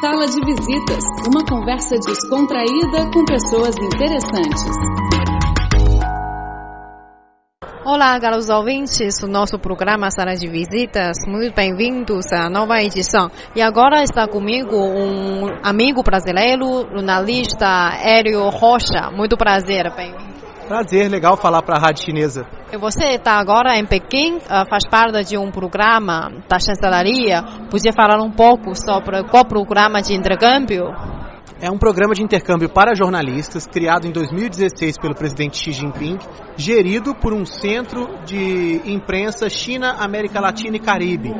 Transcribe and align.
Sala 0.00 0.26
de 0.26 0.40
Visitas, 0.44 1.04
uma 1.28 1.44
conversa 1.44 1.96
descontraída 1.96 3.10
com 3.12 3.24
pessoas 3.24 3.74
interessantes. 3.76 4.64
Olá, 7.84 8.18
caros 8.18 8.48
ouvintes 8.50 9.18
do 9.20 9.28
nosso 9.28 9.58
programa 9.58 10.10
Sala 10.10 10.34
de 10.34 10.48
Visitas, 10.48 11.16
muito 11.26 11.54
bem-vindos 11.54 12.32
à 12.32 12.50
nova 12.50 12.82
edição. 12.82 13.30
E 13.54 13.62
agora 13.62 14.02
está 14.02 14.26
comigo 14.26 14.76
um 14.76 15.46
amigo 15.62 16.02
brasileiro, 16.02 16.88
jornalista 16.90 17.92
Hélio 18.02 18.48
Rocha. 18.48 19.10
Muito 19.12 19.36
prazer, 19.36 19.94
bem-vindo. 19.94 20.33
Prazer, 20.66 21.10
legal 21.10 21.36
falar 21.36 21.62
para 21.62 21.76
a 21.76 21.80
rádio 21.80 22.04
chinesa. 22.04 22.46
Você 22.80 23.16
está 23.16 23.38
agora 23.38 23.78
em 23.78 23.84
Pequim, 23.84 24.38
ah, 24.48 24.64
faz 24.68 24.86
parte 24.88 25.22
de 25.24 25.36
um 25.36 25.50
programa 25.50 26.30
da 26.48 26.58
chancelaria. 26.58 27.42
Podia 27.70 27.92
falar 27.92 28.18
um 28.22 28.30
pouco 28.30 28.74
sobre 28.74 29.22
qual 29.24 29.44
programa 29.44 30.00
de 30.00 30.14
intercâmbio? 30.14 30.84
É 31.60 31.70
um 31.70 31.78
programa 31.78 32.14
de 32.14 32.22
intercâmbio 32.22 32.68
para 32.68 32.94
jornalistas, 32.94 33.66
criado 33.66 34.06
em 34.06 34.10
2016 34.10 34.98
pelo 34.98 35.14
presidente 35.14 35.56
Xi 35.56 35.72
Jinping, 35.72 36.18
gerido 36.56 37.14
por 37.14 37.32
um 37.32 37.44
centro 37.44 38.08
de 38.24 38.80
imprensa 38.84 39.48
China, 39.48 39.96
América 39.98 40.40
Latina 40.40 40.76
e 40.76 40.80
Caribe. 40.80 41.32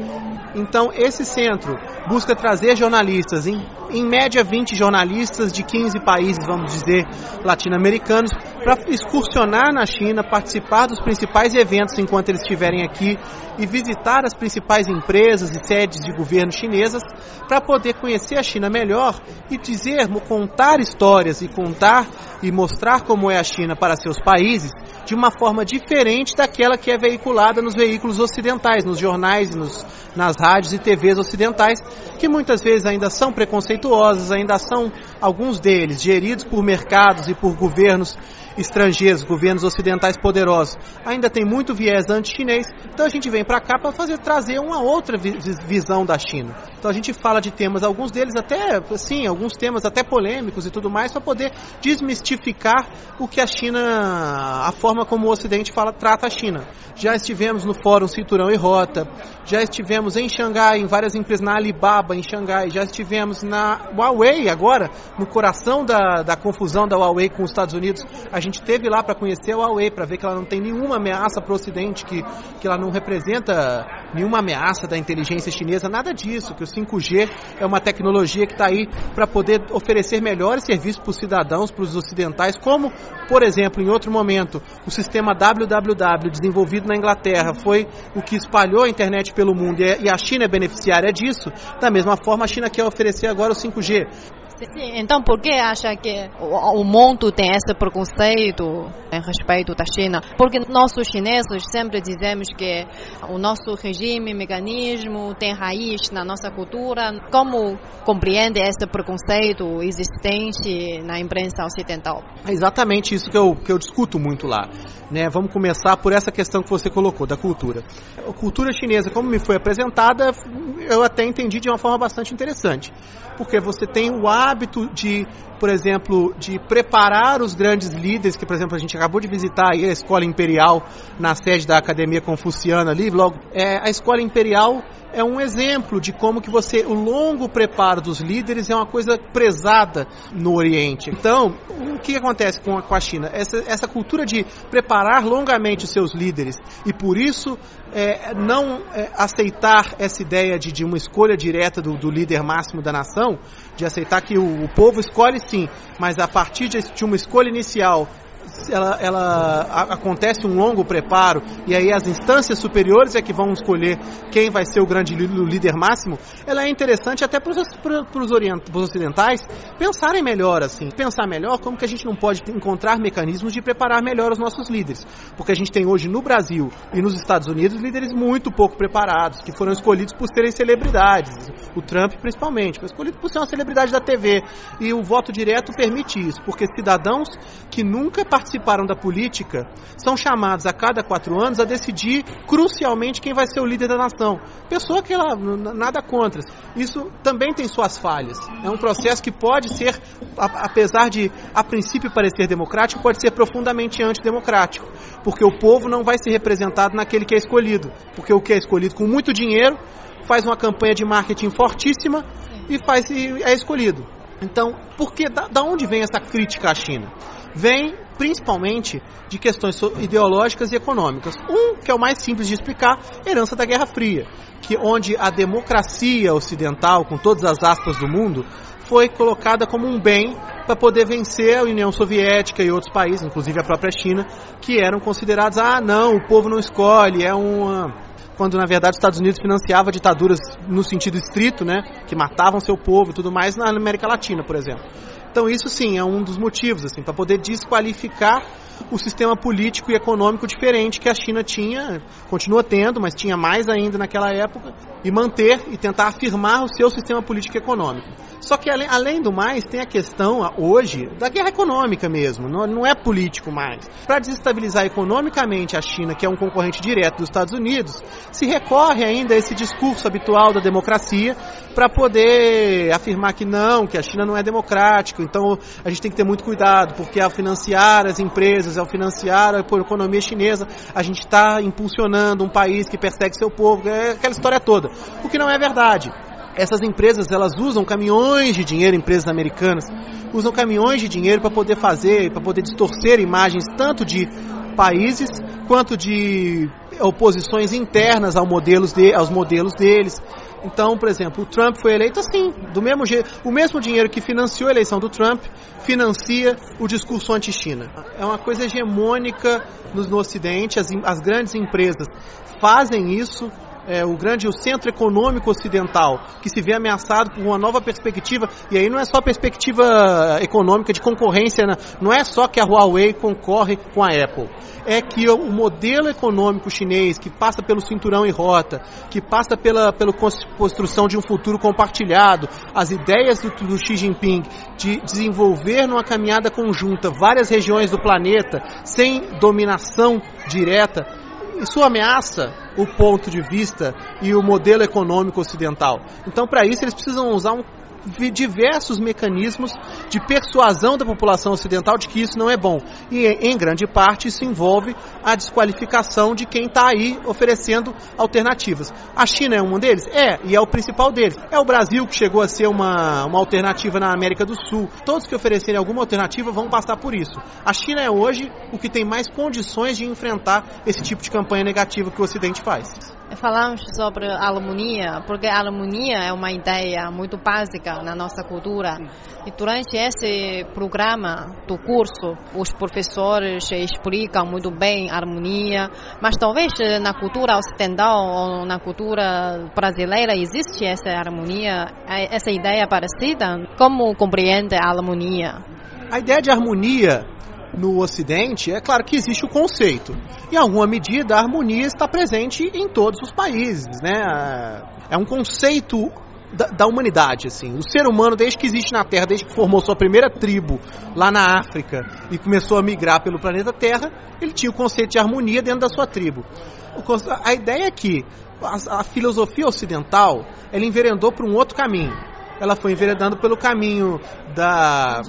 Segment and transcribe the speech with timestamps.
[0.54, 1.76] Então, esse centro
[2.08, 7.04] busca trazer jornalistas, em, em média 20 jornalistas de 15 países, vamos dizer,
[7.44, 8.30] latino-americanos,
[8.62, 13.18] para excursionar na China, participar dos principais eventos enquanto eles estiverem aqui
[13.58, 17.02] e visitar as principais empresas e sedes de governo chinesas,
[17.48, 22.06] para poder conhecer a China melhor e dizer, contar histórias e contar
[22.42, 24.70] e mostrar como é a China para seus países
[25.04, 29.84] de uma forma diferente daquela que é veiculada nos veículos ocidentais, nos jornais nos,
[30.16, 31.78] nas rádios e TVs ocidentais,
[32.18, 37.54] que muitas vezes ainda são preconceituosos, ainda são alguns deles geridos por mercados e por
[37.54, 38.16] governos
[38.56, 42.66] estrangeiros, governos ocidentais poderosos, ainda tem muito viés anti-chinês.
[42.92, 46.54] Então a gente vem para cá para fazer trazer uma outra visão da China.
[46.84, 50.70] Então a gente fala de temas, alguns deles até, sim, alguns temas até polêmicos e
[50.70, 52.86] tudo mais, para poder desmistificar
[53.18, 53.80] o que a China,
[54.66, 56.68] a forma como o Ocidente fala, trata a China.
[56.94, 59.08] Já estivemos no Fórum Cinturão e Rota,
[59.46, 64.50] já estivemos em Xangai, em várias empresas, na Alibaba, em Xangai, já estivemos na Huawei
[64.50, 68.04] agora, no coração da, da confusão da Huawei com os Estados Unidos.
[68.30, 70.96] A gente teve lá para conhecer a Huawei, para ver que ela não tem nenhuma
[70.96, 72.22] ameaça para o Ocidente, que,
[72.60, 77.66] que ela não representa nenhuma ameaça da inteligência chinesa, nada disso, que o 5G é
[77.66, 81.96] uma tecnologia que está aí para poder oferecer melhores serviços para os cidadãos, para os
[81.96, 82.92] ocidentais, como,
[83.28, 88.84] por exemplo, em outro momento, o sistema www desenvolvido na Inglaterra foi o que espalhou
[88.84, 92.70] a internet pelo mundo e a China é beneficiária disso, da mesma forma a China
[92.70, 94.06] quer oferecer agora o 5G.
[94.94, 100.20] Então por que acha que o, o mundo tem esse preconceito em respeito da China?
[100.36, 102.86] Porque nós chineses sempre dizemos que
[103.28, 107.12] o nosso regime, mecanismo tem raiz na nossa cultura.
[107.30, 112.22] Como compreende esse preconceito existente na imprensa ocidental?
[112.46, 114.68] É exatamente isso que eu, que eu discuto muito lá.
[115.10, 115.28] Né?
[115.28, 117.82] Vamos começar por essa questão que você colocou, da cultura.
[118.18, 120.32] A cultura chinesa, como me foi apresentada,
[120.88, 122.92] eu até entendi de uma forma bastante interessante.
[123.36, 125.26] Porque você tem o hábito de,
[125.64, 129.72] por exemplo, de preparar os grandes líderes, que, por exemplo, a gente acabou de visitar
[129.72, 130.86] a Escola Imperial
[131.18, 134.82] na sede da Academia Confuciana ali, logo, é, a Escola Imperial
[135.14, 139.16] é um exemplo de como que você o longo preparo dos líderes é uma coisa
[139.32, 141.08] prezada no Oriente.
[141.08, 143.30] Então, o que acontece com a, com a China?
[143.32, 147.56] Essa, essa cultura de preparar longamente os seus líderes e por isso
[147.92, 152.82] é, não é, aceitar essa ideia de, de uma escolha direta do, do, líder máximo
[152.82, 153.38] da nação,
[153.76, 158.08] de aceitar que o, o povo escolhe sim, mas a partir de, uma escolha inicial
[158.70, 163.52] ela, ela a, acontece um longo preparo e aí as instâncias superiores é que vão
[163.52, 163.98] escolher
[164.30, 168.30] quem vai ser o grande líder máximo, ela é interessante até para os
[168.74, 169.40] ocidentais
[169.78, 174.02] pensarem melhor assim, pensar melhor como que a gente não pode encontrar mecanismos de preparar
[174.02, 177.80] melhor os nossos líderes, porque a gente tem hoje no Brasil e nos Estados Unidos
[177.80, 183.18] líderes muito pouco preparados, que foram escolhidos por serem celebridades, o Trump principalmente, foi escolhido
[183.18, 184.42] por ser uma celebridade da TV
[184.80, 187.28] e o voto direto permite isso, porque cidadãos
[187.70, 189.66] que nunca participaram da política
[189.96, 193.96] são chamados a cada quatro anos a decidir crucialmente quem vai ser o líder da
[193.96, 194.40] nação.
[194.68, 195.34] Pessoa que ela
[195.74, 196.40] nada contra.
[196.76, 198.38] Isso também tem suas falhas.
[198.62, 200.00] É um processo que pode ser,
[200.36, 204.86] apesar de a princípio parecer democrático, pode ser profundamente antidemocrático,
[205.22, 208.58] porque o povo não vai ser representado naquele que é escolhido, porque o que é
[208.58, 209.78] escolhido com muito dinheiro
[210.24, 212.24] faz uma campanha de marketing fortíssima
[212.68, 214.06] e faz e é escolhido.
[214.42, 217.12] Então, por que da, da onde vem essa crítica à China?
[217.54, 221.34] Vem principalmente de questões ideológicas e econômicas.
[221.48, 224.26] Um, que é o mais simples de explicar, herança da Guerra Fria,
[224.60, 228.44] que onde a democracia ocidental, com todas as aspas do mundo,
[228.86, 233.58] foi colocada como um bem para poder vencer a União Soviética e outros países, inclusive
[233.60, 234.26] a própria China,
[234.60, 238.96] que eram considerados, ah, não, o povo não escolhe, é uma quando na verdade os
[238.96, 243.56] Estados Unidos financiava ditaduras no sentido estrito, né, que matavam seu povo e tudo mais
[243.56, 244.84] na América Latina, por exemplo.
[245.34, 248.40] Então isso sim é um dos motivos assim para poder desqualificar
[248.88, 252.00] o sistema político e econômico diferente que a China tinha,
[252.30, 254.72] continua tendo, mas tinha mais ainda naquela época,
[255.02, 258.06] e manter e tentar afirmar o seu sistema político e econômico.
[258.44, 262.66] Só que além, além do mais, tem a questão hoje da guerra econômica mesmo, não,
[262.66, 263.88] não é político mais.
[264.06, 269.02] Para desestabilizar economicamente a China, que é um concorrente direto dos Estados Unidos, se recorre
[269.02, 271.34] ainda a esse discurso habitual da democracia
[271.74, 276.10] para poder afirmar que não, que a China não é democrática, então a gente tem
[276.10, 281.02] que ter muito cuidado, porque ao financiar as empresas, ao financiar a economia chinesa, a
[281.02, 284.90] gente está impulsionando um país que persegue seu povo, é aquela história toda.
[285.24, 286.12] O que não é verdade
[286.56, 289.84] essas empresas elas usam caminhões de dinheiro, empresas americanas,
[290.32, 294.28] usam caminhões de dinheiro para poder fazer, para poder distorcer imagens tanto de
[294.76, 295.28] países
[295.66, 296.68] quanto de
[297.00, 300.20] oposições internas aos modelos, de, aos modelos deles.
[300.64, 304.20] Então, por exemplo, o Trump foi eleito assim, do mesmo jeito, o mesmo dinheiro que
[304.20, 305.42] financiou a eleição do Trump
[305.80, 307.90] financia o discurso anti-China.
[308.18, 309.62] É uma coisa hegemônica
[309.92, 312.06] no, no Ocidente, as, as grandes empresas
[312.60, 313.50] fazem isso
[313.86, 318.48] é, o grande o centro econômico ocidental, que se vê ameaçado por uma nova perspectiva,
[318.70, 321.74] e aí não é só perspectiva econômica de concorrência, né?
[322.00, 324.48] não é só que a Huawei concorre com a Apple,
[324.86, 329.92] é que o modelo econômico chinês, que passa pelo cinturão e rota, que passa pela,
[329.92, 334.42] pela construção de um futuro compartilhado, as ideias do, do Xi Jinping
[334.76, 341.23] de desenvolver numa caminhada conjunta várias regiões do planeta sem dominação direta,
[341.64, 346.00] isso ameaça o ponto de vista e o modelo econômico ocidental.
[346.26, 347.64] Então, para isso, eles precisam usar um
[348.32, 349.72] diversos mecanismos
[350.08, 352.78] de persuasão da população ocidental de que isso não é bom.
[353.10, 358.92] E, em grande parte, isso envolve a desqualificação de quem está aí oferecendo alternativas.
[359.16, 360.06] A China é um deles?
[360.06, 361.36] É, e é o principal deles.
[361.50, 364.88] É o Brasil que chegou a ser uma, uma alternativa na América do Sul.
[365.04, 367.34] Todos que oferecerem alguma alternativa vão passar por isso.
[367.64, 371.64] A China é hoje o que tem mais condições de enfrentar esse tipo de campanha
[371.64, 373.14] negativa que o Ocidente faz.
[373.36, 378.96] Falamos sobre a harmonia, porque a harmonia é uma ideia muito básica na nossa cultura.
[379.46, 385.90] E durante esse programa do curso, os professores explicam muito bem a harmonia,
[386.20, 386.72] mas talvez
[387.02, 393.66] na cultura ocidental ou na cultura brasileira existe essa harmonia, essa ideia parecida.
[393.76, 395.62] Como compreende a harmonia?
[396.10, 397.26] A ideia de harmonia
[397.76, 400.16] no Ocidente, é claro que existe o conceito.
[400.50, 404.82] Em alguma medida, a harmonia está presente em todos os países, né?
[405.10, 406.10] É um conceito
[406.52, 407.76] da, da, humanidade, assim.
[407.76, 410.78] O ser humano, desde que existe na Terra, desde que formou sua primeira tribo
[411.14, 414.10] lá na África e começou a migrar pelo planeta Terra,
[414.40, 416.44] ele tinha o conceito de harmonia dentro da sua tribo.
[417.44, 418.24] A ideia é que
[418.62, 422.14] a, a filosofia ocidental, ela enveredou para um outro caminho.
[422.60, 424.20] Ela foi enveredando pelo caminho
[424.54, 425.22] da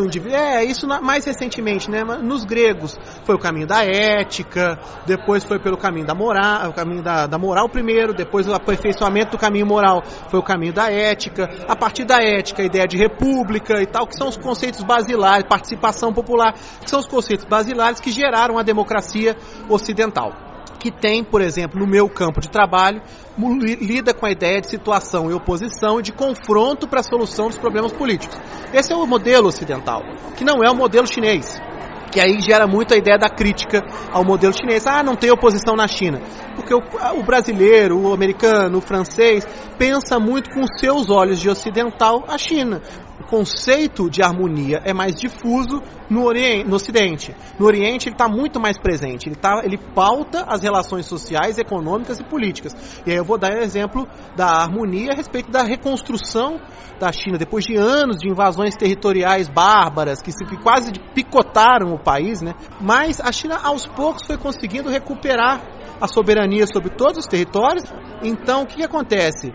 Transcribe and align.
indivíduo. 0.00 0.36
É, 0.36 0.64
isso 0.64 0.86
mais 0.86 1.24
recentemente, 1.24 1.90
né? 1.90 2.02
Nos 2.04 2.44
gregos 2.44 2.98
foi 3.24 3.34
o 3.34 3.38
caminho 3.38 3.66
da 3.66 3.84
ética, 3.84 4.78
depois 5.06 5.44
foi 5.44 5.58
pelo 5.58 5.76
caminho 5.76 6.06
da 6.06 6.14
moral, 6.14 6.70
o 6.70 6.72
caminho 6.72 7.02
da, 7.02 7.26
da 7.26 7.38
moral 7.38 7.68
primeiro, 7.68 8.14
depois 8.14 8.48
o 8.48 8.54
aperfeiçoamento 8.54 9.32
do 9.32 9.38
caminho 9.38 9.66
moral 9.66 10.02
foi 10.28 10.38
o 10.38 10.42
caminho 10.42 10.72
da 10.72 10.90
ética, 10.90 11.48
a 11.68 11.76
partir 11.76 12.04
da 12.04 12.22
ética, 12.22 12.62
a 12.62 12.64
ideia 12.64 12.86
de 12.86 12.96
república 12.96 13.82
e 13.82 13.86
tal, 13.86 14.06
que 14.06 14.16
são 14.16 14.28
os 14.28 14.36
conceitos 14.36 14.82
basilares, 14.82 15.46
participação 15.48 16.12
popular, 16.12 16.54
que 16.54 16.90
são 16.90 17.00
os 17.00 17.06
conceitos 17.06 17.44
basilares 17.44 18.00
que 18.00 18.10
geraram 18.10 18.58
a 18.58 18.62
democracia 18.62 19.36
ocidental 19.68 20.51
que 20.82 20.90
tem, 20.90 21.22
por 21.22 21.40
exemplo, 21.40 21.78
no 21.78 21.86
meu 21.86 22.08
campo 22.08 22.40
de 22.40 22.50
trabalho, 22.50 23.00
lida 23.38 24.12
com 24.12 24.26
a 24.26 24.32
ideia 24.32 24.60
de 24.60 24.68
situação 24.68 25.30
e 25.30 25.32
oposição 25.32 26.00
e 26.00 26.02
de 26.02 26.10
confronto 26.10 26.88
para 26.88 26.98
a 26.98 27.04
solução 27.04 27.46
dos 27.46 27.56
problemas 27.56 27.92
políticos. 27.92 28.36
Esse 28.74 28.92
é 28.92 28.96
o 28.96 29.06
modelo 29.06 29.46
ocidental, 29.46 30.02
que 30.36 30.44
não 30.44 30.60
é 30.60 30.68
o 30.68 30.74
modelo 30.74 31.06
chinês 31.06 31.62
que 32.10 32.20
aí 32.20 32.38
gera 32.42 32.66
muito 32.66 32.92
a 32.92 32.96
ideia 32.98 33.16
da 33.16 33.30
crítica 33.30 33.82
ao 34.12 34.22
modelo 34.22 34.52
chinês. 34.52 34.86
Ah, 34.86 35.02
não 35.02 35.16
tem 35.16 35.30
oposição 35.30 35.74
na 35.74 35.88
China. 35.88 36.20
Porque 36.54 36.74
o, 36.74 36.80
o, 37.18 37.22
brasileiro, 37.22 37.98
o 37.98 38.12
americano, 38.12 38.78
o 38.78 38.80
francês, 38.80 39.46
pensa 39.78 40.18
muito 40.18 40.50
com 40.50 40.66
seus 40.78 41.10
olhos 41.10 41.40
de 41.40 41.48
ocidental 41.48 42.24
a 42.28 42.38
China 42.38 42.82
o 43.22 43.26
conceito 43.26 44.10
de 44.10 44.22
harmonia 44.22 44.80
é 44.84 44.92
mais 44.92 45.14
difuso 45.14 45.80
no, 46.10 46.24
Oriente, 46.24 46.68
no 46.68 46.76
Ocidente. 46.76 47.34
No 47.58 47.66
Oriente 47.66 48.08
ele 48.08 48.14
está 48.14 48.28
muito 48.28 48.60
mais 48.60 48.78
presente, 48.78 49.28
ele, 49.28 49.36
tá, 49.36 49.62
ele 49.64 49.78
pauta 49.78 50.44
as 50.48 50.62
relações 50.62 51.06
sociais, 51.06 51.56
econômicas 51.56 52.18
e 52.18 52.24
políticas. 52.24 52.74
E 53.06 53.10
aí 53.10 53.16
eu 53.16 53.24
vou 53.24 53.38
dar 53.38 53.52
um 53.52 53.62
exemplo 53.62 54.06
da 54.36 54.46
harmonia 54.46 55.12
a 55.12 55.16
respeito 55.16 55.50
da 55.50 55.62
reconstrução 55.62 56.60
da 56.98 57.10
China, 57.12 57.38
depois 57.38 57.64
de 57.64 57.76
anos 57.76 58.18
de 58.18 58.28
invasões 58.28 58.76
territoriais 58.76 59.48
bárbaras, 59.48 60.20
que, 60.20 60.30
que 60.32 60.56
quase 60.62 60.92
picotaram 61.14 61.92
o 61.94 61.98
país, 61.98 62.42
né? 62.42 62.54
mas 62.80 63.20
a 63.20 63.32
China 63.32 63.58
aos 63.62 63.86
poucos 63.86 64.26
foi 64.26 64.36
conseguindo 64.36 64.88
recuperar 64.88 65.60
a 66.00 66.08
soberania 66.08 66.41
sobre 66.72 66.90
todos 66.90 67.18
os 67.18 67.26
territórios. 67.26 67.84
Então 68.22 68.62
o 68.62 68.66
que, 68.66 68.76
que 68.76 68.84
acontece? 68.84 69.52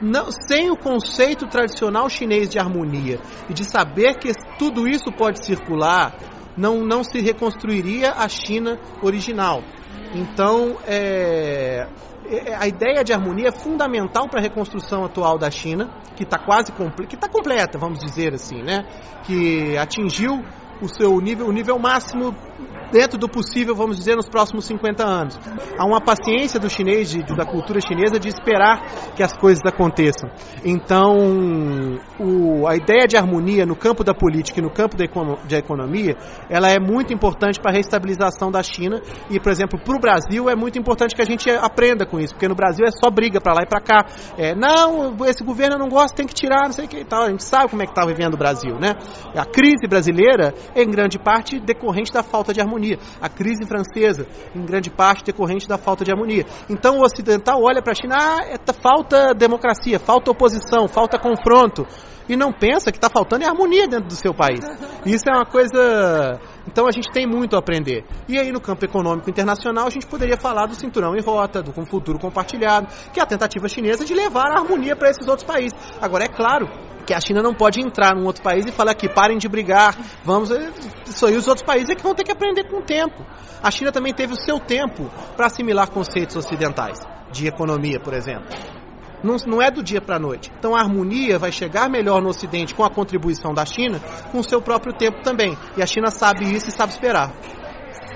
não, 0.00 0.28
sem 0.48 0.70
o 0.70 0.76
conceito 0.76 1.46
tradicional 1.46 2.08
chinês 2.08 2.48
de 2.48 2.58
harmonia 2.58 3.20
e 3.48 3.54
de 3.54 3.64
saber 3.64 4.18
que 4.18 4.32
tudo 4.58 4.88
isso 4.88 5.10
pode 5.16 5.44
circular, 5.44 6.16
não, 6.56 6.84
não 6.84 7.04
se 7.04 7.20
reconstruiria 7.20 8.12
a 8.12 8.28
China 8.28 8.78
original. 9.02 9.62
Então, 10.14 10.76
é, 10.86 11.86
é 12.28 12.54
a 12.54 12.66
ideia 12.66 13.04
de 13.04 13.12
harmonia 13.12 13.48
é 13.48 13.52
fundamental 13.52 14.28
para 14.28 14.40
a 14.40 14.42
reconstrução 14.42 15.04
atual 15.04 15.38
da 15.38 15.50
China, 15.50 15.90
que 16.16 16.24
está 16.24 16.38
quase 16.38 16.72
que 16.72 17.14
está 17.14 17.28
completa, 17.28 17.78
vamos 17.78 17.98
dizer 17.98 18.34
assim, 18.34 18.62
né? 18.62 18.84
Que 19.24 19.76
atingiu 19.76 20.42
o 20.80 20.88
seu 20.88 21.18
nível, 21.20 21.46
o 21.46 21.52
nível 21.52 21.78
máximo 21.78 22.34
dentro 22.90 23.18
do 23.18 23.28
possível, 23.28 23.74
vamos 23.74 23.96
dizer, 23.96 24.16
nos 24.16 24.28
próximos 24.28 24.64
50 24.66 25.04
anos. 25.04 25.38
Há 25.78 25.84
uma 25.84 26.00
paciência 26.00 26.58
do 26.58 26.68
chinês, 26.68 27.10
de, 27.10 27.22
da 27.36 27.44
cultura 27.44 27.80
chinesa, 27.80 28.18
de 28.18 28.28
esperar 28.28 29.12
que 29.14 29.22
as 29.22 29.36
coisas 29.36 29.62
aconteçam. 29.64 30.30
Então, 30.64 31.98
o, 32.18 32.66
a 32.66 32.76
ideia 32.76 33.06
de 33.06 33.16
harmonia 33.16 33.66
no 33.66 33.76
campo 33.76 34.04
da 34.04 34.14
política 34.14 34.60
e 34.60 34.62
no 34.62 34.70
campo 34.70 34.96
da, 34.96 35.04
da 35.48 35.58
economia, 35.58 36.16
ela 36.48 36.68
é 36.68 36.78
muito 36.78 37.12
importante 37.12 37.60
para 37.60 37.72
a 37.72 37.74
restabilização 37.74 38.50
da 38.50 38.62
China 38.62 39.00
e, 39.30 39.40
por 39.40 39.50
exemplo, 39.50 39.78
para 39.78 39.96
o 39.96 40.00
Brasil 40.00 40.48
é 40.48 40.54
muito 40.54 40.78
importante 40.78 41.14
que 41.14 41.22
a 41.22 41.26
gente 41.26 41.50
aprenda 41.50 42.06
com 42.06 42.18
isso, 42.18 42.34
porque 42.34 42.48
no 42.48 42.54
Brasil 42.54 42.84
é 42.86 42.90
só 42.90 43.10
briga 43.10 43.40
para 43.40 43.52
lá 43.52 43.62
e 43.62 43.66
para 43.66 43.80
cá. 43.80 44.06
É, 44.38 44.54
não, 44.54 45.16
esse 45.26 45.44
governo 45.44 45.78
não 45.78 45.88
gosta, 45.88 46.16
tem 46.16 46.26
que 46.26 46.34
tirar, 46.34 46.64
não 46.64 46.72
sei 46.72 46.86
o 46.86 46.88
que 46.88 46.98
e 46.98 47.04
tal. 47.04 47.24
A 47.24 47.30
gente 47.30 47.44
sabe 47.44 47.70
como 47.70 47.82
é 47.82 47.86
que 47.86 47.92
está 47.92 48.06
vivendo 48.06 48.34
o 48.34 48.38
Brasil, 48.38 48.76
né? 48.78 48.94
A 49.34 49.44
crise 49.44 49.86
brasileira, 49.88 50.54
em 50.74 50.88
grande 50.88 51.18
parte, 51.18 51.58
decorrente 51.58 52.12
da 52.12 52.22
falta 52.22 52.45
de 52.52 52.60
harmonia. 52.60 52.98
A 53.20 53.28
crise 53.28 53.66
francesa, 53.66 54.26
em 54.54 54.64
grande 54.64 54.90
parte, 54.90 55.24
decorrente 55.24 55.68
da 55.68 55.78
falta 55.78 56.04
de 56.04 56.10
harmonia. 56.10 56.44
Então 56.68 56.98
o 56.98 57.04
ocidental 57.04 57.60
olha 57.62 57.82
para 57.82 57.92
a 57.92 57.94
China, 57.94 58.16
ah, 58.18 58.44
é, 58.44 58.72
falta 58.72 59.34
democracia, 59.34 59.98
falta 59.98 60.30
oposição, 60.30 60.88
falta 60.88 61.18
confronto. 61.18 61.86
E 62.28 62.36
não 62.36 62.52
pensa 62.52 62.90
que 62.90 62.98
está 62.98 63.08
faltando 63.08 63.44
é 63.44 63.48
harmonia 63.48 63.86
dentro 63.86 64.08
do 64.08 64.16
seu 64.16 64.34
país. 64.34 64.60
Isso 65.04 65.24
é 65.28 65.32
uma 65.32 65.46
coisa. 65.46 66.40
Então 66.66 66.86
a 66.88 66.90
gente 66.90 67.08
tem 67.12 67.26
muito 67.26 67.54
a 67.54 67.60
aprender. 67.60 68.04
E 68.28 68.38
aí 68.38 68.50
no 68.50 68.60
campo 68.60 68.84
econômico 68.84 69.30
internacional 69.30 69.86
a 69.86 69.90
gente 69.90 70.06
poderia 70.06 70.36
falar 70.36 70.66
do 70.66 70.74
cinturão 70.74 71.14
em 71.14 71.22
rota, 71.22 71.62
do 71.62 71.72
futuro 71.86 72.18
compartilhado, 72.18 72.88
que 73.12 73.20
é 73.20 73.22
a 73.22 73.26
tentativa 73.26 73.68
chinesa 73.68 74.04
de 74.04 74.12
levar 74.12 74.50
a 74.50 74.60
harmonia 74.60 74.96
para 74.96 75.10
esses 75.10 75.26
outros 75.28 75.46
países. 75.46 75.78
Agora 76.00 76.24
é 76.24 76.28
claro 76.28 76.66
que 77.06 77.14
a 77.14 77.20
China 77.20 77.40
não 77.40 77.54
pode 77.54 77.80
entrar 77.80 78.14
num 78.14 78.26
outro 78.26 78.42
país 78.42 78.66
e 78.66 78.72
falar 78.72 78.94
que 78.94 79.08
parem 79.08 79.38
de 79.38 79.48
brigar, 79.48 79.96
vamos. 80.24 80.50
Isso 81.06 81.24
aí 81.24 81.36
os 81.36 81.46
outros 81.46 81.64
países 81.64 81.88
é 81.90 81.94
que 81.94 82.02
vão 82.02 82.14
ter 82.14 82.24
que 82.24 82.32
aprender 82.32 82.64
com 82.68 82.78
o 82.78 82.82
tempo. 82.82 83.24
A 83.62 83.70
China 83.70 83.92
também 83.92 84.12
teve 84.12 84.32
o 84.32 84.36
seu 84.36 84.58
tempo 84.58 85.08
para 85.36 85.46
assimilar 85.46 85.90
conceitos 85.90 86.36
ocidentais, 86.36 86.98
de 87.30 87.46
economia, 87.46 88.00
por 88.00 88.12
exemplo. 88.12 88.48
Não, 89.22 89.36
não 89.46 89.62
é 89.62 89.70
do 89.70 89.82
dia 89.82 90.00
para 90.00 90.16
a 90.16 90.18
noite. 90.18 90.52
Então 90.58 90.74
a 90.74 90.80
harmonia 90.80 91.38
vai 91.38 91.52
chegar 91.52 91.88
melhor 91.88 92.20
no 92.20 92.28
Ocidente 92.28 92.74
com 92.74 92.84
a 92.84 92.90
contribuição 92.90 93.54
da 93.54 93.64
China, 93.64 94.00
com 94.30 94.38
o 94.38 94.44
seu 94.44 94.60
próprio 94.60 94.92
tempo 94.92 95.22
também. 95.22 95.56
E 95.76 95.82
a 95.82 95.86
China 95.86 96.10
sabe 96.10 96.44
isso 96.44 96.68
e 96.68 96.72
sabe 96.72 96.92
esperar. 96.92 97.32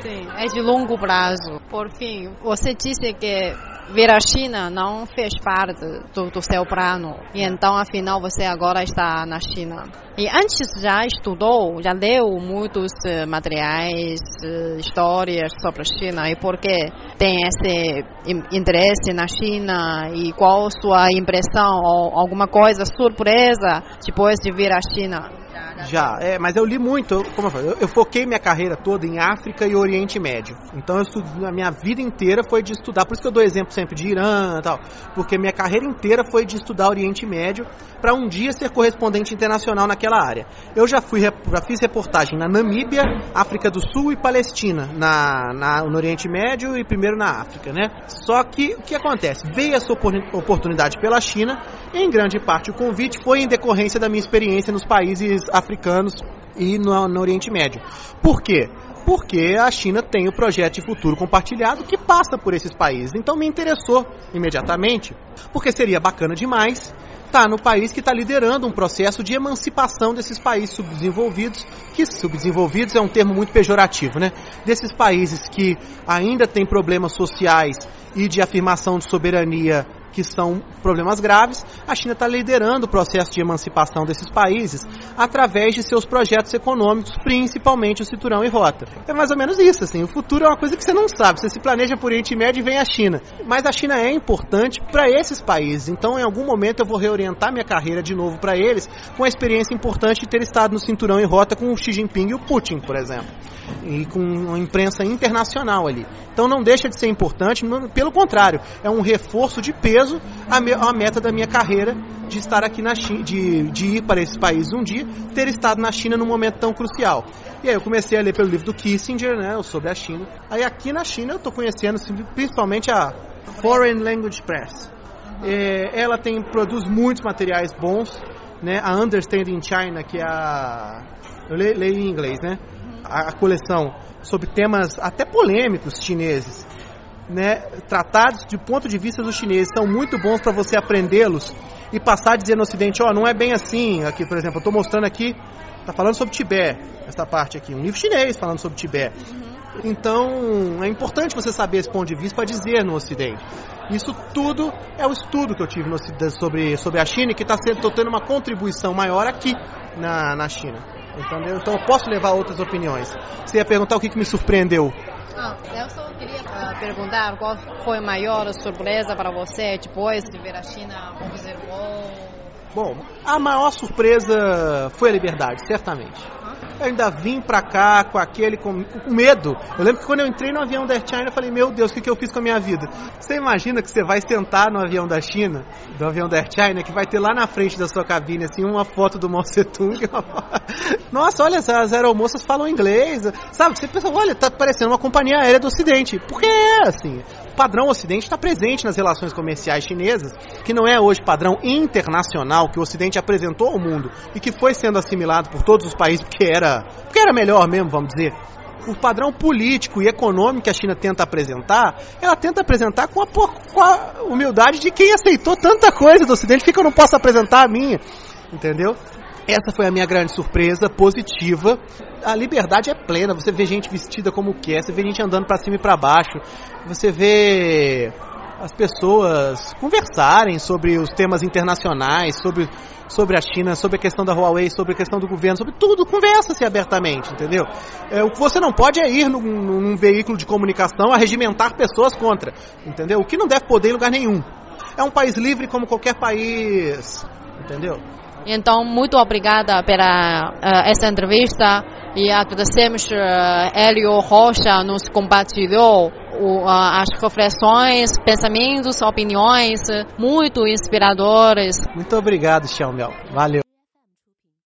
Sim, 0.03 0.29
é 0.37 0.47
de 0.47 0.61
longo 0.61 0.99
prazo. 0.99 1.61
Por 1.71 1.91
fim, 1.91 2.35
você 2.43 2.75
disse 2.75 3.13
que 3.15 3.55
vir 3.93 4.11
à 4.11 4.19
China 4.21 4.71
não 4.71 5.07
fez 5.07 5.33
parte 5.39 5.81
do, 6.15 6.31
do 6.31 6.43
seu 6.43 6.65
plano. 6.65 7.17
E 7.35 7.43
então, 7.43 7.77
afinal, 7.77 8.21
você 8.21 8.45
agora 8.45 8.83
está 8.83 9.25
na 9.27 9.39
China. 9.41 9.85
E 10.17 10.29
antes 10.29 10.81
já 10.81 11.05
estudou, 11.07 11.81
já 11.83 11.93
leu 11.93 12.39
muitos 12.39 12.93
uh, 13.07 13.27
materiais, 13.27 14.21
uh, 14.45 14.79
histórias 14.79 15.53
sobre 15.61 15.83
a 15.83 15.85
China 15.85 16.31
e 16.31 16.37
por 16.37 16.59
que 16.59 16.91
tem 17.19 17.39
esse 17.47 18.05
interesse 18.53 19.13
na 19.15 19.27
China 19.27 20.11
e 20.13 20.33
qual 20.33 20.67
a 20.67 20.71
sua 20.71 21.09
impressão 21.13 21.81
ou 21.83 22.19
alguma 22.19 22.47
coisa 22.47 22.85
surpresa 22.85 23.83
depois 24.05 24.37
de 24.43 24.53
vir 24.53 24.73
à 24.73 24.81
China? 24.95 25.40
Já, 25.91 26.19
é, 26.21 26.39
mas 26.39 26.55
eu 26.55 26.65
li 26.65 26.79
muito, 26.79 27.25
como 27.35 27.49
eu, 27.49 27.51
falei, 27.51 27.69
eu, 27.69 27.77
eu, 27.81 27.89
foquei 27.89 28.25
minha 28.25 28.39
carreira 28.39 28.77
toda 28.77 29.05
em 29.05 29.19
África 29.19 29.67
e 29.67 29.75
Oriente 29.75 30.21
Médio. 30.21 30.57
Então 30.73 30.95
eu 30.97 31.03
estudo, 31.03 31.45
a 31.45 31.51
minha 31.51 31.69
vida 31.73 32.01
inteira 32.01 32.43
foi 32.49 32.63
de 32.63 32.71
estudar, 32.71 33.05
por 33.05 33.15
isso 33.15 33.23
que 33.23 33.27
eu 33.27 33.33
dou 33.33 33.43
exemplo 33.43 33.73
sempre 33.73 33.97
de 33.97 34.07
Irã 34.07 34.59
e 34.61 34.63
tal, 34.63 34.79
porque 35.17 35.37
minha 35.37 35.53
carreira 35.53 35.85
inteira 35.85 36.23
foi 36.31 36.47
de 36.47 36.55
estudar 36.55 36.89
Oriente 36.89 37.27
Médio 37.27 37.67
para 38.01 38.15
um 38.15 38.29
dia 38.29 38.53
ser 38.53 38.71
correspondente 38.71 39.35
internacional 39.35 39.89
naquela 39.89 40.25
área. 40.25 40.47
Eu 40.77 40.87
já 40.87 41.01
fui, 41.01 41.21
já 41.23 41.63
fiz 41.67 41.81
reportagem 41.81 42.39
na 42.39 42.47
Namíbia, 42.47 43.03
África 43.35 43.69
do 43.69 43.81
Sul 43.81 44.13
e 44.13 44.17
Palestina, 44.17 44.89
na, 44.97 45.53
na, 45.53 45.83
no 45.83 45.97
Oriente 45.97 46.29
Médio 46.29 46.79
e 46.79 46.85
primeiro 46.85 47.17
na 47.17 47.41
África, 47.41 47.73
né? 47.73 47.89
Só 48.07 48.45
que 48.45 48.75
o 48.75 48.83
que 48.83 48.95
acontece? 48.95 49.43
Veio 49.53 49.75
essa 49.75 49.93
oportunidade 49.93 51.01
pela 51.01 51.21
China, 51.21 51.61
em 51.93 52.09
grande 52.09 52.39
parte 52.39 52.71
o 52.71 52.75
convite 52.75 53.19
foi 53.25 53.41
em 53.41 53.49
decorrência 53.49 53.99
da 53.99 54.09
minha 54.09 54.21
experiência 54.21 54.73
nos 54.73 54.85
países 54.85 55.43
africanos 55.53 55.80
africanos 55.81 56.15
e 56.57 56.79
no, 56.79 57.09
no 57.09 57.21
Oriente 57.21 57.51
Médio. 57.51 57.81
Por 58.23 58.43
quê? 58.43 58.69
Porque 59.07 59.57
a 59.59 59.71
China 59.71 60.03
tem 60.03 60.29
o 60.29 60.33
projeto 60.33 60.75
de 60.75 60.83
futuro 60.83 61.17
compartilhado 61.17 61.85
que 61.85 61.97
passa 61.97 62.37
por 62.37 62.53
esses 62.53 62.73
países. 62.73 63.13
Então 63.17 63.35
me 63.35 63.47
interessou 63.47 64.07
imediatamente, 64.35 65.17
porque 65.53 65.73
seria 65.73 65.99
bacana 65.99 66.35
demais 66.35 66.95
estar 67.25 67.49
no 67.49 67.57
país 67.57 67.93
que 67.93 68.01
está 68.01 68.13
liderando 68.13 68.67
um 68.67 68.73
processo 68.73 69.23
de 69.23 69.35
emancipação 69.35 70.13
desses 70.13 70.39
países 70.39 70.75
subdesenvolvidos, 70.75 71.65
que 71.95 72.05
subdesenvolvidos 72.05 72.95
é 72.97 73.01
um 73.01 73.09
termo 73.09 73.33
muito 73.33 73.53
pejorativo, 73.53 74.19
né? 74.19 74.33
Desses 74.67 74.93
países 74.93 75.49
que 75.49 75.79
ainda 76.07 76.47
têm 76.47 76.67
problemas 76.67 77.13
sociais 77.15 77.77
e 78.17 78.27
de 78.27 78.43
afirmação 78.43 78.99
de 78.99 79.09
soberania 79.09 79.87
que 80.13 80.25
são 80.25 80.63
problemas 80.83 81.21
graves, 81.21 81.65
a 81.87 81.95
China 81.95 82.13
está 82.13 82.27
liderando 82.27 82.87
o 82.87 82.89
processo 82.89 83.31
de 83.31 83.41
emancipação 83.41 84.05
desses 84.05 84.31
países 84.31 84.87
através 85.17 85.75
de 85.75 85.83
seus 85.83 86.05
projetos 86.05 86.53
econômicos, 86.55 87.13
principalmente 87.23 88.03
o 88.03 88.05
cinturão 88.05 88.45
e 88.45 88.49
rota. 88.49 88.87
É 89.07 89.13
mais 89.13 89.31
ou 89.31 89.37
menos 89.37 89.59
isso, 89.59 89.85
assim, 89.85 90.03
o 90.03 90.09
futuro 90.09 90.45
é 90.45 90.49
uma 90.49 90.57
coisa 90.57 90.77
que 90.77 90.85
você 90.85 90.93
não 90.93 91.09
sabe, 91.09 91.41
você 91.41 91.51
se 91.51 91.61
planeja 91.61 91.97
por 91.97 92.11
Oriente 92.11 92.35
Médio 92.35 92.61
e 92.61 92.65
vem 92.65 92.79
a 92.79 92.85
China. 92.85 93.21
Mas 93.47 93.65
a 93.65 93.73
China 93.73 93.99
é 93.99 94.11
importante 94.13 94.81
para 94.91 95.09
esses 95.09 95.41
países, 95.41 95.89
então 95.89 96.19
em 96.19 96.23
algum 96.23 96.45
momento 96.45 96.81
eu 96.81 96.87
vou 96.87 96.99
reorientar 96.99 97.53
minha 97.53 97.65
carreira 97.65 98.03
de 98.03 98.15
novo 98.15 98.39
para 98.39 98.57
eles, 98.57 98.89
com 99.17 99.25
a 99.25 99.29
experiência 99.29 99.75
importante 99.75 100.21
de 100.21 100.29
ter 100.29 100.43
estado 100.43 100.73
no 100.73 100.79
cinturão 100.79 101.21
e 101.21 101.25
rota 101.25 101.55
com 101.55 101.73
o 101.73 101.77
Xi 101.77 101.93
Jinping 101.93 102.31
e 102.31 102.35
o 102.35 102.39
Putin, 102.39 102.81
por 102.81 102.97
exemplo, 102.97 103.29
e 103.85 104.05
com 104.07 104.21
uma 104.21 104.59
imprensa 104.59 105.05
internacional 105.05 105.87
ali. 105.87 106.07
Então 106.33 106.49
não 106.49 106.63
deixa 106.63 106.89
de 106.89 106.99
ser 106.99 107.09
importante, 107.09 107.65
pelo 107.93 108.11
contrário, 108.11 108.61
é 108.83 108.91
um 108.91 109.01
reforço 109.01 109.61
de 109.61 109.73
peso 109.73 110.00
preso 110.01 110.21
a, 110.49 110.93
meta 110.93 111.21
da 111.21 111.31
minha 111.31 111.47
carreira 111.47 111.95
de 112.29 112.39
estar 112.39 112.65
aqui 112.65 112.81
na 112.81 112.95
China, 112.95 113.23
de, 113.23 113.71
de 113.71 113.97
ir 113.97 114.03
para 114.03 114.21
esse 114.21 114.39
país 114.39 114.73
um 114.73 114.83
dia, 114.83 115.05
ter 115.35 115.49
estado 115.49 115.81
na 115.81 115.93
China 115.93 116.17
num 116.17 116.27
momento 116.27 116.59
tão 116.59 116.73
crucial. 116.73 117.25
E 117.63 117.69
aí 117.69 117.75
eu 117.75 117.81
comecei 117.81 118.17
a 118.19 118.23
ler 118.23 118.33
pelo 118.33 118.49
livro 118.49 118.67
do 118.67 118.75
Kissinger, 118.75 119.37
né, 119.37 119.61
sobre 119.63 119.91
a 119.91 119.95
China. 119.95 120.27
Aí 120.49 120.63
aqui 120.63 120.93
na 120.93 121.05
China 121.05 121.33
eu 121.33 121.37
estou 121.37 121.53
conhecendo 121.53 121.99
principalmente 122.35 122.91
a 122.91 123.13
Foreign 123.61 124.03
Language 124.03 124.43
Press. 124.43 124.91
É, 125.43 126.01
ela 126.01 126.17
tem 126.17 126.41
produz 126.43 126.85
muitos 126.85 127.23
materiais 127.23 127.73
bons, 127.73 128.11
né? 128.63 128.79
A 128.83 128.95
Understanding 128.95 129.61
China, 129.63 130.03
que 130.03 130.19
é 130.19 130.23
a 130.23 131.03
eu 131.49 131.57
leio, 131.57 131.79
leio 131.79 131.99
em 131.99 132.09
inglês, 132.09 132.39
né? 132.43 132.59
A, 133.05 133.31
a 133.31 133.33
coleção 133.33 133.95
sobre 134.23 134.47
temas 134.47 134.99
até 134.99 135.25
polêmicos 135.25 135.95
chineses 136.01 136.67
né, 137.31 137.61
tratados 137.89 138.45
de 138.47 138.59
ponto 138.59 138.89
de 138.89 138.99
vista 138.99 139.23
dos 139.23 139.37
chineses 139.37 139.69
são 139.75 139.87
muito 139.87 140.19
bons 140.19 140.41
para 140.41 140.53
você 140.53 140.77
aprendê-los 140.77 141.55
e 141.93 141.99
passar 141.99 142.35
a 142.35 142.37
dizer 142.37 142.57
no 142.57 142.63
Ocidente, 142.63 143.03
ó, 143.03 143.09
oh, 143.11 143.15
não 143.15 143.27
é 143.27 143.35
bem 143.35 143.53
assim. 143.53 144.05
Aqui, 144.05 144.27
por 144.27 144.37
exemplo, 144.37 144.57
eu 144.57 144.61
estou 144.61 144.73
mostrando 144.73 145.07
aqui, 145.07 145.35
está 145.81 145.93
falando 145.93 146.15
sobre 146.15 146.35
Tibete, 146.35 146.81
essa 147.07 147.27
parte 147.27 147.57
aqui, 147.57 147.75
um 147.75 147.81
livro 147.81 147.99
chinês 147.99 148.37
falando 148.37 148.59
sobre 148.59 148.77
Tibete. 148.77 149.25
Então, 149.85 150.83
é 150.83 150.89
importante 150.89 151.35
você 151.35 151.53
saber 151.53 151.79
esse 151.79 151.91
ponto 151.91 152.07
de 152.07 152.15
vista 152.15 152.35
para 152.35 152.45
dizer 152.45 152.85
no 152.85 152.95
Ocidente. 152.95 153.43
Isso 153.91 154.15
tudo 154.35 154.73
é 154.99 155.07
o 155.07 155.13
estudo 155.13 155.55
que 155.55 155.63
eu 155.63 155.67
tive 155.67 155.89
no, 155.89 155.97
sobre, 156.31 156.77
sobre 156.77 157.01
a 157.01 157.05
China 157.05 157.33
e 157.33 157.35
que 157.35 157.43
está 157.43 157.57
tendo 157.57 158.09
uma 158.09 158.21
contribuição 158.21 158.93
maior 158.93 159.27
aqui 159.27 159.53
na, 159.97 160.37
na 160.37 160.49
China. 160.49 160.79
Entendeu? 161.19 161.57
Então 161.57 161.75
eu 161.75 161.85
posso 161.87 162.09
levar 162.09 162.31
outras 162.31 162.61
opiniões. 162.61 163.13
Você 163.45 163.59
ia 163.59 163.65
perguntar 163.65 163.97
o 163.97 164.01
que, 164.01 164.09
que 164.09 164.19
me 164.19 164.25
surpreendeu 164.25 164.93
ah, 165.37 165.57
eu 165.75 165.89
só 165.91 166.11
queria 166.19 166.41
uh, 166.41 166.79
perguntar 166.79 167.37
qual 167.37 167.57
foi 167.85 167.99
a 167.99 168.03
maior 168.03 168.47
surpresa 168.53 169.15
para 169.15 169.31
você 169.31 169.79
depois 169.79 170.23
de 170.25 170.39
ver 170.39 170.57
a 170.57 170.63
China 170.63 171.15
observou? 171.21 172.11
Bom, 172.75 172.97
a 173.25 173.39
maior 173.39 173.71
surpresa 173.73 174.91
foi 174.97 175.11
a 175.11 175.13
liberdade, 175.13 175.67
certamente. 175.67 176.40
Eu 176.81 176.87
ainda 176.87 177.11
vim 177.11 177.43
pra 177.43 177.61
cá 177.61 178.03
com 178.05 178.17
aquele 178.17 178.57
com, 178.57 178.83
com, 178.83 179.13
medo. 179.13 179.55
Eu 179.79 179.85
lembro 179.85 180.01
que 180.01 180.07
quando 180.07 180.21
eu 180.21 180.27
entrei 180.27 180.51
no 180.51 180.63
avião 180.63 180.87
da 180.87 180.95
Air 180.95 181.03
China, 181.07 181.25
eu 181.27 181.33
falei, 181.33 181.51
meu 181.51 181.71
Deus, 181.71 181.91
o 181.91 181.95
que, 181.95 182.01
que 182.01 182.09
eu 182.09 182.17
fiz 182.17 182.33
com 182.33 182.39
a 182.39 182.43
minha 182.43 182.59
vida? 182.59 182.89
Você 183.21 183.37
imagina 183.37 183.83
que 183.83 183.91
você 183.91 184.03
vai 184.03 184.19
sentar 184.27 184.73
no 184.73 184.81
avião 184.81 185.07
da 185.07 185.21
China, 185.21 185.67
do 185.99 186.07
avião 186.07 186.27
da 186.27 186.39
Air 186.39 186.49
China, 186.51 186.83
que 186.83 186.91
vai 186.91 187.05
ter 187.05 187.19
lá 187.19 187.35
na 187.35 187.47
frente 187.47 187.79
da 187.79 187.87
sua 187.87 188.03
cabine, 188.03 188.45
assim, 188.45 188.65
uma 188.65 188.85
foto 188.85 189.19
do 189.19 189.29
Mao 189.29 189.43
Tse 189.43 189.63
Tung. 189.65 190.01
Nossa, 191.13 191.45
olha, 191.45 191.59
as 191.59 191.93
aeromoças 191.93 192.43
falam 192.43 192.67
inglês. 192.67 193.25
Sabe, 193.53 193.79
você 193.79 193.87
pensa, 193.87 194.09
olha, 194.09 194.35
tá 194.35 194.51
parecendo 194.51 194.91
uma 194.91 194.99
companhia 194.99 195.39
aérea 195.39 195.61
do 195.61 195.67
Ocidente. 195.67 196.19
Porque 196.19 196.47
é 196.47 196.89
assim. 196.89 197.23
Padrão 197.61 197.89
Ocidente 197.89 198.23
está 198.23 198.39
presente 198.39 198.87
nas 198.87 198.97
relações 198.97 199.35
comerciais 199.35 199.85
chinesas, 199.85 200.33
que 200.65 200.73
não 200.73 200.89
é 200.89 200.99
hoje 200.99 201.21
padrão 201.21 201.59
internacional 201.63 202.71
que 202.71 202.79
o 202.79 202.83
Ocidente 202.83 203.19
apresentou 203.19 203.69
ao 203.69 203.79
mundo 203.79 204.11
e 204.35 204.41
que 204.41 204.51
foi 204.51 204.73
sendo 204.73 204.99
assimilado 204.99 205.51
por 205.51 205.63
todos 205.63 205.87
os 205.87 205.95
países 205.95 206.23
porque 206.23 206.47
era 206.47 206.83
porque 207.05 207.19
era 207.19 207.35
melhor 207.35 207.69
mesmo, 207.69 207.91
vamos 207.91 208.15
dizer. 208.15 208.33
O 208.89 208.97
padrão 208.97 209.31
político 209.31 210.01
e 210.01 210.09
econômico 210.09 210.65
que 210.65 210.71
a 210.71 210.73
China 210.73 210.97
tenta 210.97 211.23
apresentar, 211.23 212.01
ela 212.23 212.35
tenta 212.35 212.63
apresentar 212.63 213.09
com 213.09 213.21
a, 213.21 213.27
com 213.27 213.83
a 213.83 214.23
humildade 214.23 214.79
de 214.79 214.91
quem 214.91 215.13
aceitou 215.13 215.55
tanta 215.55 215.93
coisa 215.93 216.25
do 216.25 216.33
Ocidente, 216.33 216.65
que 216.65 216.79
eu 216.79 216.83
não 216.83 216.91
posso 216.91 217.15
apresentar 217.15 217.67
a 217.67 217.69
minha, 217.69 218.01
entendeu? 218.51 218.97
Essa 219.47 219.71
foi 219.77 219.87
a 219.87 219.91
minha 219.91 220.07
grande 220.07 220.35
surpresa 220.35 220.89
positiva 220.89 221.79
a 222.25 222.35
liberdade 222.35 222.91
é 222.91 222.95
plena. 222.95 223.35
Você 223.35 223.53
vê 223.53 223.67
gente 223.67 223.89
vestida 223.89 224.31
como 224.31 224.55
quer, 224.55 224.83
você 224.83 224.93
vê 224.93 225.03
gente 225.03 225.23
andando 225.23 225.47
para 225.47 225.59
cima 225.59 225.77
e 225.77 225.79
para 225.79 225.97
baixo, 225.97 226.39
você 226.87 227.11
vê 227.11 228.13
as 228.61 228.73
pessoas 228.73 229.73
conversarem 229.81 230.59
sobre 230.59 230.99
os 230.99 231.09
temas 231.09 231.43
internacionais, 231.43 232.37
sobre, 232.43 232.69
sobre 233.09 233.37
a 233.39 233.41
China, 233.41 233.75
sobre 233.75 233.97
a 233.97 234.01
questão 234.01 234.23
da 234.23 234.35
Huawei, 234.35 234.69
sobre 234.69 234.93
a 234.93 234.97
questão 234.97 235.19
do 235.19 235.27
governo, 235.27 235.57
sobre 235.57 235.73
tudo, 235.79 236.05
conversa-se 236.05 236.63
abertamente, 236.63 237.33
entendeu? 237.33 237.65
É, 238.11 238.23
o 238.23 238.31
que 238.31 238.39
você 238.39 238.61
não 238.61 238.71
pode 238.71 239.01
é 239.01 239.11
ir 239.11 239.31
num, 239.31 239.41
num 239.41 239.97
veículo 239.97 240.37
de 240.37 240.45
comunicação 240.45 241.11
a 241.11 241.17
regimentar 241.17 241.75
pessoas 241.75 242.15
contra, 242.15 242.53
entendeu? 242.87 243.19
O 243.21 243.25
que 243.25 243.39
não 243.39 243.47
deve 243.47 243.65
poder 243.65 243.89
em 243.89 243.93
lugar 243.93 244.11
nenhum. 244.11 244.43
É 244.97 245.03
um 245.03 245.11
país 245.11 245.37
livre 245.37 245.67
como 245.67 245.87
qualquer 245.87 246.15
país, 246.15 247.27
entendeu? 247.65 247.97
Então, 248.45 248.85
muito 248.85 249.17
obrigada 249.17 249.83
pela 249.83 250.51
uh, 250.51 250.89
essa 250.89 251.07
entrevista 251.09 251.83
e 252.17 252.31
agradecemos 252.31 253.07
uh, 253.11 253.15
Hélio 253.75 254.19
Rocha 254.21 254.83
nos 254.85 255.09
compartilhou 255.09 256.13
as 256.67 257.09
reflexões, 257.21 258.13
pensamentos, 258.25 259.03
opiniões 259.03 259.81
muito 260.19 260.67
inspiradoras. 260.67 261.77
Muito 261.95 262.17
obrigado, 262.17 262.67
Xiaomel. 262.67 263.13
Valeu. 263.33 263.70